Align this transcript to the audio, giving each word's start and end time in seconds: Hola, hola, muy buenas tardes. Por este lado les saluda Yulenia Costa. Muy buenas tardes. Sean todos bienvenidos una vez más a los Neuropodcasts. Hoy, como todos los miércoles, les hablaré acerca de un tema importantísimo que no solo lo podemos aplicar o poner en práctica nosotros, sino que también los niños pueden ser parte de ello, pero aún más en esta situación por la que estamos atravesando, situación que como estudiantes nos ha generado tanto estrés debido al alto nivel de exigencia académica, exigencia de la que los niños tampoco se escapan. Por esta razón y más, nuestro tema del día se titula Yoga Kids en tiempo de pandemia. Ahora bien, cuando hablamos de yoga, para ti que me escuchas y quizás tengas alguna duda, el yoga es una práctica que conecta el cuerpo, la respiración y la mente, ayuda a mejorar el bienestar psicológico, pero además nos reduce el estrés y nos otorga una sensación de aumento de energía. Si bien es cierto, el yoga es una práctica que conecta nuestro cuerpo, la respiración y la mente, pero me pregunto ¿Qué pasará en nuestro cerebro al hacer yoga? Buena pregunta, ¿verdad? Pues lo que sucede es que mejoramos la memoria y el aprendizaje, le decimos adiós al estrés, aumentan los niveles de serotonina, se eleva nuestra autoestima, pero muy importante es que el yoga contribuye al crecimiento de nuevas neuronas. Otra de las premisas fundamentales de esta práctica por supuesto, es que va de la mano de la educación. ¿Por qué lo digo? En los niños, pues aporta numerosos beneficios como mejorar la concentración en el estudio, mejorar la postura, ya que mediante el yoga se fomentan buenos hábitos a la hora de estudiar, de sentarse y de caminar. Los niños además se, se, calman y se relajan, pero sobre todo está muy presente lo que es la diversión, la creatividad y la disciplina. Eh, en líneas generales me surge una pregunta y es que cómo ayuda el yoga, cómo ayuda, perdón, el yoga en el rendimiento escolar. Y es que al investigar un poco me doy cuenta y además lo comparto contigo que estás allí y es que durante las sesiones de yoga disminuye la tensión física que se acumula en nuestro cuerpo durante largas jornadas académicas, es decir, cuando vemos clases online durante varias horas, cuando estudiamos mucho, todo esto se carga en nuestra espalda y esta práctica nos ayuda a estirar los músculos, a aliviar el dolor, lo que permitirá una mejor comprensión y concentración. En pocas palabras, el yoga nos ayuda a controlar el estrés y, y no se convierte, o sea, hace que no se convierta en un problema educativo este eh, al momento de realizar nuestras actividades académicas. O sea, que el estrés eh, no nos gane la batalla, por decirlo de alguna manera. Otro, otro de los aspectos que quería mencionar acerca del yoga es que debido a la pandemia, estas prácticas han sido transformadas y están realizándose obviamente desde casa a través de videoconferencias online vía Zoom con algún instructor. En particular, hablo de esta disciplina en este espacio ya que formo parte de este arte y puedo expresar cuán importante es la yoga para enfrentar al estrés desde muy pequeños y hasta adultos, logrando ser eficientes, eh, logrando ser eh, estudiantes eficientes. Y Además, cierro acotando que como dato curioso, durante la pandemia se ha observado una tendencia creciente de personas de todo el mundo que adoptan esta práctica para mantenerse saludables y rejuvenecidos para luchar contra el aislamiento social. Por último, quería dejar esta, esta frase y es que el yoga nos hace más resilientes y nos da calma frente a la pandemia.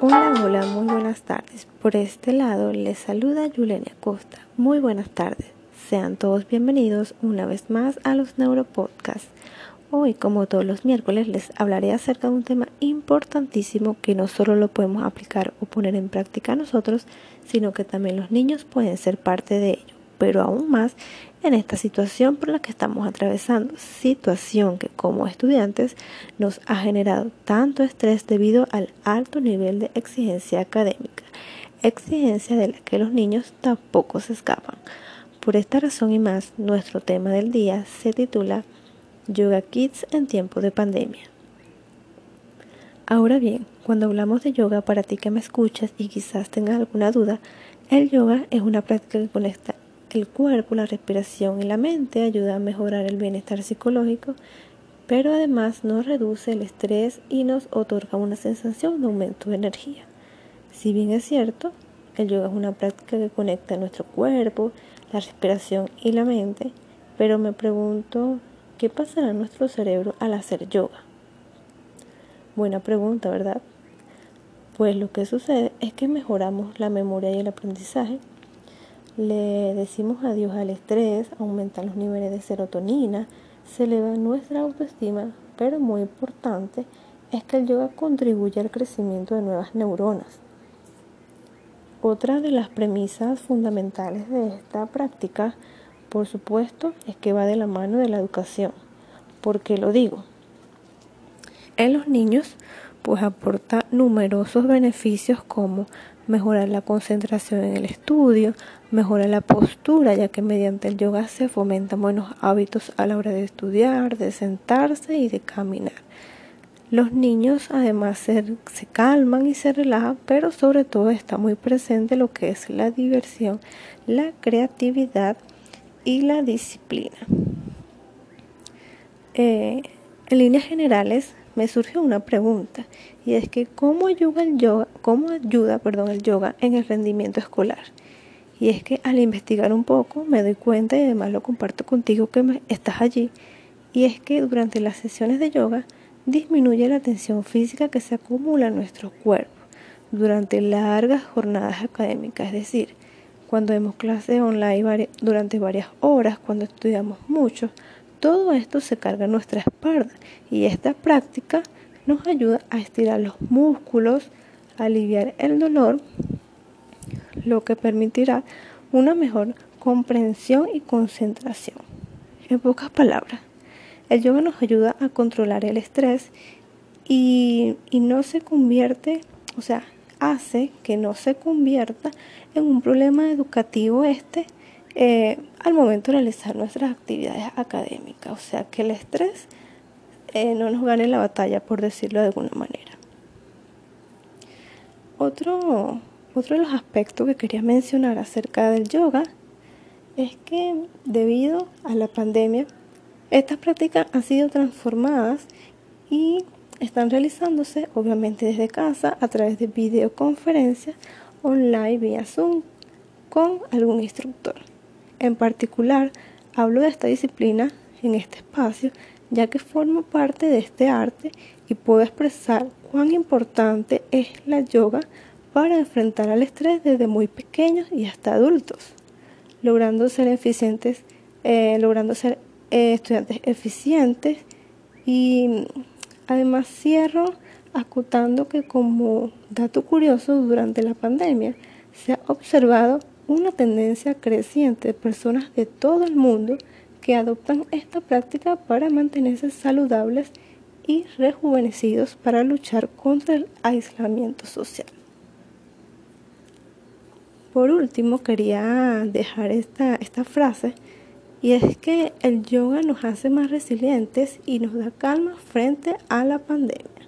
Hola, 0.00 0.32
hola, 0.44 0.64
muy 0.64 0.86
buenas 0.86 1.22
tardes. 1.22 1.66
Por 1.82 1.96
este 1.96 2.32
lado 2.32 2.72
les 2.72 3.00
saluda 3.00 3.48
Yulenia 3.48 3.96
Costa. 3.98 4.38
Muy 4.56 4.78
buenas 4.78 5.10
tardes. 5.10 5.48
Sean 5.88 6.16
todos 6.16 6.46
bienvenidos 6.46 7.16
una 7.20 7.46
vez 7.46 7.68
más 7.68 7.98
a 8.04 8.14
los 8.14 8.38
Neuropodcasts. 8.38 9.28
Hoy, 9.90 10.14
como 10.14 10.46
todos 10.46 10.64
los 10.64 10.84
miércoles, 10.84 11.26
les 11.26 11.50
hablaré 11.56 11.92
acerca 11.92 12.28
de 12.28 12.34
un 12.34 12.44
tema 12.44 12.68
importantísimo 12.78 13.96
que 14.00 14.14
no 14.14 14.28
solo 14.28 14.54
lo 14.54 14.68
podemos 14.68 15.02
aplicar 15.02 15.52
o 15.60 15.66
poner 15.66 15.96
en 15.96 16.10
práctica 16.10 16.54
nosotros, 16.54 17.04
sino 17.44 17.72
que 17.72 17.82
también 17.82 18.18
los 18.18 18.30
niños 18.30 18.64
pueden 18.64 18.98
ser 18.98 19.18
parte 19.18 19.58
de 19.58 19.70
ello, 19.70 19.96
pero 20.18 20.42
aún 20.42 20.70
más 20.70 20.94
en 21.42 21.54
esta 21.54 21.76
situación 21.76 22.36
por 22.36 22.48
la 22.48 22.58
que 22.58 22.70
estamos 22.70 23.06
atravesando, 23.06 23.74
situación 23.76 24.78
que 24.78 24.88
como 24.88 25.26
estudiantes 25.26 25.96
nos 26.38 26.60
ha 26.66 26.76
generado 26.76 27.30
tanto 27.44 27.82
estrés 27.82 28.26
debido 28.26 28.66
al 28.70 28.90
alto 29.04 29.40
nivel 29.40 29.78
de 29.78 29.90
exigencia 29.94 30.60
académica, 30.60 31.22
exigencia 31.82 32.56
de 32.56 32.68
la 32.68 32.78
que 32.80 32.98
los 32.98 33.12
niños 33.12 33.52
tampoco 33.60 34.20
se 34.20 34.32
escapan. 34.32 34.76
Por 35.40 35.56
esta 35.56 35.80
razón 35.80 36.12
y 36.12 36.18
más, 36.18 36.52
nuestro 36.58 37.00
tema 37.00 37.30
del 37.30 37.52
día 37.52 37.86
se 37.86 38.12
titula 38.12 38.64
Yoga 39.28 39.62
Kids 39.62 40.06
en 40.10 40.26
tiempo 40.26 40.60
de 40.60 40.72
pandemia. 40.72 41.22
Ahora 43.06 43.38
bien, 43.38 43.64
cuando 43.84 44.04
hablamos 44.04 44.42
de 44.42 44.52
yoga, 44.52 44.82
para 44.82 45.02
ti 45.02 45.16
que 45.16 45.30
me 45.30 45.40
escuchas 45.40 45.92
y 45.96 46.08
quizás 46.08 46.50
tengas 46.50 46.76
alguna 46.76 47.10
duda, 47.10 47.38
el 47.88 48.10
yoga 48.10 48.44
es 48.50 48.60
una 48.60 48.82
práctica 48.82 49.18
que 49.18 49.28
conecta 49.28 49.74
el 50.10 50.26
cuerpo, 50.26 50.74
la 50.74 50.86
respiración 50.86 51.60
y 51.62 51.64
la 51.64 51.76
mente, 51.76 52.22
ayuda 52.22 52.56
a 52.56 52.58
mejorar 52.58 53.06
el 53.06 53.16
bienestar 53.16 53.62
psicológico, 53.62 54.34
pero 55.06 55.32
además 55.32 55.84
nos 55.84 56.06
reduce 56.06 56.52
el 56.52 56.62
estrés 56.62 57.20
y 57.28 57.44
nos 57.44 57.68
otorga 57.70 58.18
una 58.18 58.36
sensación 58.36 59.00
de 59.00 59.06
aumento 59.06 59.50
de 59.50 59.56
energía. 59.56 60.04
Si 60.72 60.92
bien 60.92 61.10
es 61.10 61.24
cierto, 61.24 61.72
el 62.16 62.28
yoga 62.28 62.48
es 62.48 62.54
una 62.54 62.72
práctica 62.72 63.18
que 63.18 63.30
conecta 63.30 63.76
nuestro 63.76 64.04
cuerpo, 64.04 64.72
la 65.12 65.20
respiración 65.20 65.88
y 66.02 66.12
la 66.12 66.24
mente, 66.24 66.72
pero 67.16 67.38
me 67.38 67.52
pregunto 67.52 68.38
¿Qué 68.78 68.88
pasará 68.88 69.30
en 69.30 69.38
nuestro 69.38 69.66
cerebro 69.66 70.14
al 70.20 70.34
hacer 70.34 70.68
yoga? 70.68 71.00
Buena 72.54 72.78
pregunta, 72.78 73.28
¿verdad? 73.28 73.60
Pues 74.76 74.94
lo 74.94 75.10
que 75.10 75.26
sucede 75.26 75.72
es 75.80 75.92
que 75.92 76.06
mejoramos 76.06 76.78
la 76.78 76.88
memoria 76.88 77.32
y 77.32 77.40
el 77.40 77.48
aprendizaje, 77.48 78.20
le 79.18 79.74
decimos 79.74 80.24
adiós 80.24 80.52
al 80.52 80.70
estrés, 80.70 81.28
aumentan 81.38 81.84
los 81.84 81.96
niveles 81.96 82.30
de 82.30 82.40
serotonina, 82.40 83.28
se 83.66 83.84
eleva 83.84 84.16
nuestra 84.16 84.60
autoestima, 84.60 85.32
pero 85.58 85.78
muy 85.78 86.00
importante 86.00 86.86
es 87.30 87.44
que 87.44 87.58
el 87.58 87.66
yoga 87.66 87.88
contribuye 87.88 88.58
al 88.62 88.70
crecimiento 88.70 89.34
de 89.34 89.42
nuevas 89.42 89.74
neuronas. 89.74 90.38
Otra 92.00 92.40
de 92.40 92.52
las 92.52 92.70
premisas 92.70 93.40
fundamentales 93.40 94.30
de 94.30 94.48
esta 94.54 94.86
práctica 94.86 95.54
por 96.08 96.26
supuesto, 96.26 96.94
es 97.06 97.16
que 97.16 97.32
va 97.32 97.44
de 97.44 97.56
la 97.56 97.66
mano 97.66 97.98
de 97.98 98.08
la 98.08 98.18
educación. 98.18 98.72
¿Por 99.40 99.60
qué 99.60 99.76
lo 99.76 99.92
digo? 99.92 100.24
En 101.76 101.92
los 101.92 102.08
niños, 102.08 102.56
pues 103.02 103.22
aporta 103.22 103.84
numerosos 103.90 104.66
beneficios 104.66 105.42
como 105.42 105.86
mejorar 106.28 106.68
la 106.68 106.82
concentración 106.82 107.64
en 107.64 107.76
el 107.76 107.84
estudio, 107.84 108.54
mejorar 108.90 109.28
la 109.28 109.40
postura, 109.40 110.14
ya 110.14 110.28
que 110.28 110.42
mediante 110.42 110.88
el 110.88 110.96
yoga 110.96 111.26
se 111.26 111.48
fomentan 111.48 112.00
buenos 112.00 112.34
hábitos 112.40 112.92
a 112.96 113.06
la 113.06 113.16
hora 113.16 113.32
de 113.32 113.42
estudiar, 113.42 114.16
de 114.16 114.30
sentarse 114.30 115.16
y 115.16 115.28
de 115.28 115.40
caminar. 115.40 115.92
Los 116.90 117.12
niños 117.12 117.68
además 117.70 118.18
se, 118.18 118.56
se, 118.72 118.86
calman 118.86 119.46
y 119.46 119.54
se 119.54 119.72
relajan, 119.72 120.16
pero 120.24 120.52
sobre 120.52 120.84
todo 120.84 121.10
está 121.10 121.36
muy 121.36 121.54
presente 121.54 122.16
lo 122.16 122.32
que 122.32 122.48
es 122.48 122.70
la 122.70 122.90
diversión, 122.90 123.60
la 124.06 124.32
creatividad 124.40 125.36
y 126.04 126.22
la 126.22 126.42
disciplina. 126.42 127.18
Eh, 129.34 129.82
en 130.30 130.38
líneas 130.38 130.64
generales 130.64 131.34
me 131.58 131.66
surge 131.66 131.98
una 131.98 132.20
pregunta 132.20 132.86
y 133.26 133.34
es 133.34 133.48
que 133.48 133.66
cómo 133.66 134.06
ayuda 134.06 134.44
el 134.44 134.58
yoga, 134.58 134.86
cómo 135.02 135.30
ayuda, 135.30 135.80
perdón, 135.80 136.08
el 136.08 136.22
yoga 136.22 136.54
en 136.60 136.74
el 136.74 136.86
rendimiento 136.86 137.40
escolar. 137.40 137.80
Y 138.60 138.68
es 138.68 138.84
que 138.84 139.00
al 139.02 139.18
investigar 139.18 139.72
un 139.72 139.82
poco 139.82 140.24
me 140.24 140.44
doy 140.44 140.54
cuenta 140.54 140.96
y 140.96 141.02
además 141.02 141.32
lo 141.32 141.42
comparto 141.42 141.84
contigo 141.84 142.28
que 142.28 142.62
estás 142.68 143.00
allí 143.00 143.30
y 143.92 144.04
es 144.04 144.20
que 144.20 144.40
durante 144.40 144.78
las 144.78 144.98
sesiones 144.98 145.40
de 145.40 145.50
yoga 145.50 145.84
disminuye 146.26 146.88
la 146.88 147.00
tensión 147.00 147.42
física 147.42 147.88
que 147.88 148.00
se 148.00 148.14
acumula 148.14 148.68
en 148.68 148.76
nuestro 148.76 149.10
cuerpo 149.10 149.50
durante 150.12 150.60
largas 150.60 151.24
jornadas 151.24 151.82
académicas, 151.82 152.46
es 152.46 152.52
decir, 152.52 152.90
cuando 153.48 153.72
vemos 153.72 153.96
clases 153.96 154.40
online 154.40 155.08
durante 155.20 155.58
varias 155.58 155.88
horas, 155.98 156.38
cuando 156.38 156.66
estudiamos 156.66 157.18
mucho, 157.26 157.70
todo 158.20 158.52
esto 158.52 158.80
se 158.80 158.96
carga 158.96 159.26
en 159.26 159.32
nuestra 159.32 159.60
espalda 159.60 160.12
y 160.50 160.64
esta 160.64 160.94
práctica 160.94 161.62
nos 162.06 162.26
ayuda 162.26 162.60
a 162.70 162.78
estirar 162.78 163.20
los 163.20 163.40
músculos, 163.40 164.30
a 164.78 164.84
aliviar 164.84 165.34
el 165.38 165.58
dolor, 165.58 166.00
lo 167.44 167.64
que 167.64 167.76
permitirá 167.76 168.42
una 168.92 169.14
mejor 169.14 169.54
comprensión 169.78 170.68
y 170.72 170.80
concentración. 170.80 171.78
En 172.48 172.58
pocas 172.60 172.90
palabras, 172.90 173.40
el 174.08 174.22
yoga 174.22 174.40
nos 174.40 174.62
ayuda 174.62 174.96
a 175.00 175.08
controlar 175.10 175.64
el 175.64 175.76
estrés 175.76 176.30
y, 177.06 177.76
y 177.90 178.00
no 178.00 178.22
se 178.22 178.40
convierte, 178.40 179.20
o 179.56 179.60
sea, 179.60 179.84
hace 180.18 180.72
que 180.82 180.96
no 180.96 181.14
se 181.14 181.34
convierta 181.34 182.10
en 182.54 182.64
un 182.64 182.80
problema 182.80 183.30
educativo 183.30 184.04
este 184.04 184.46
eh, 185.00 185.38
al 185.60 185.74
momento 185.74 186.10
de 186.10 186.18
realizar 186.18 186.56
nuestras 186.56 186.90
actividades 186.90 187.44
académicas. 187.54 188.32
O 188.32 188.36
sea, 188.36 188.64
que 188.64 188.82
el 188.82 188.90
estrés 188.90 189.46
eh, 190.34 190.56
no 190.56 190.68
nos 190.70 190.82
gane 190.82 191.06
la 191.06 191.18
batalla, 191.18 191.60
por 191.60 191.80
decirlo 191.80 192.20
de 192.20 192.26
alguna 192.26 192.50
manera. 192.56 192.98
Otro, 195.16 196.00
otro 196.34 196.56
de 196.56 196.62
los 196.64 196.74
aspectos 196.74 197.28
que 197.28 197.36
quería 197.36 197.62
mencionar 197.62 198.18
acerca 198.18 198.70
del 198.70 198.88
yoga 198.88 199.22
es 200.16 200.36
que 200.44 200.74
debido 201.04 201.68
a 201.84 201.94
la 201.94 202.08
pandemia, 202.08 202.66
estas 203.30 203.58
prácticas 203.58 204.08
han 204.12 204.24
sido 204.24 204.48
transformadas 204.48 205.46
y 206.10 206.44
están 206.80 207.08
realizándose 207.08 207.88
obviamente 207.94 208.46
desde 208.46 208.66
casa 208.66 209.16
a 209.20 209.28
través 209.28 209.60
de 209.60 209.68
videoconferencias 209.68 210.96
online 211.42 211.98
vía 211.98 212.24
Zoom 212.24 212.62
con 213.28 213.60
algún 213.70 214.02
instructor. 214.02 214.56
En 215.18 215.36
particular, 215.36 216.12
hablo 216.54 216.80
de 216.80 216.88
esta 216.88 217.06
disciplina 217.06 217.70
en 218.02 218.14
este 218.14 218.38
espacio 218.38 218.90
ya 219.30 219.46
que 219.46 219.58
formo 219.58 220.02
parte 220.02 220.46
de 220.46 220.58
este 220.58 220.88
arte 220.88 221.32
y 221.68 221.74
puedo 221.74 222.00
expresar 222.00 222.66
cuán 222.90 223.12
importante 223.12 224.02
es 224.10 224.28
la 224.46 224.60
yoga 224.60 225.00
para 225.52 225.78
enfrentar 225.78 226.30
al 226.30 226.42
estrés 226.42 226.82
desde 226.82 227.06
muy 227.06 227.26
pequeños 227.26 227.92
y 227.92 228.06
hasta 228.06 228.32
adultos, 228.32 228.94
logrando 229.60 230.08
ser 230.08 230.28
eficientes, 230.28 231.02
eh, 231.44 231.76
logrando 231.78 232.14
ser 232.14 232.38
eh, 232.70 232.94
estudiantes 232.94 233.40
eficientes. 233.44 234.38
Y 235.04 235.66
Además, 236.28 236.68
cierro 236.68 237.32
acotando 237.72 238.48
que 238.48 238.62
como 238.62 239.32
dato 239.48 239.82
curioso, 239.82 240.42
durante 240.42 240.82
la 240.82 240.94
pandemia 240.94 241.56
se 241.92 242.12
ha 242.12 242.20
observado 242.26 243.00
una 243.28 243.52
tendencia 243.52 244.14
creciente 244.14 244.88
de 244.88 244.94
personas 244.94 245.54
de 245.54 245.66
todo 245.66 246.04
el 246.04 246.16
mundo 246.16 246.56
que 247.00 247.14
adoptan 247.14 247.66
esta 247.70 248.00
práctica 248.00 248.56
para 248.56 248.90
mantenerse 248.90 249.50
saludables 249.50 250.32
y 250.86 251.04
rejuvenecidos 251.18 252.16
para 252.16 252.42
luchar 252.42 252.88
contra 252.88 253.36
el 253.36 253.46
aislamiento 253.62 254.46
social. 254.46 254.88
Por 257.52 257.70
último, 257.70 258.22
quería 258.22 259.04
dejar 259.04 259.52
esta, 259.52 259.96
esta 259.96 260.24
frase 260.24 260.74
y 261.42 261.52
es 261.52 261.76
que 261.76 262.12
el 262.20 262.42
yoga 262.42 262.80
nos 262.82 263.04
hace 263.04 263.30
más 263.30 263.50
resilientes 263.50 264.40
y 264.46 264.58
nos 264.58 264.74
da 264.74 264.90
calma 264.90 265.36
frente 265.36 265.96
a 266.08 266.24
la 266.24 266.38
pandemia. 266.38 267.07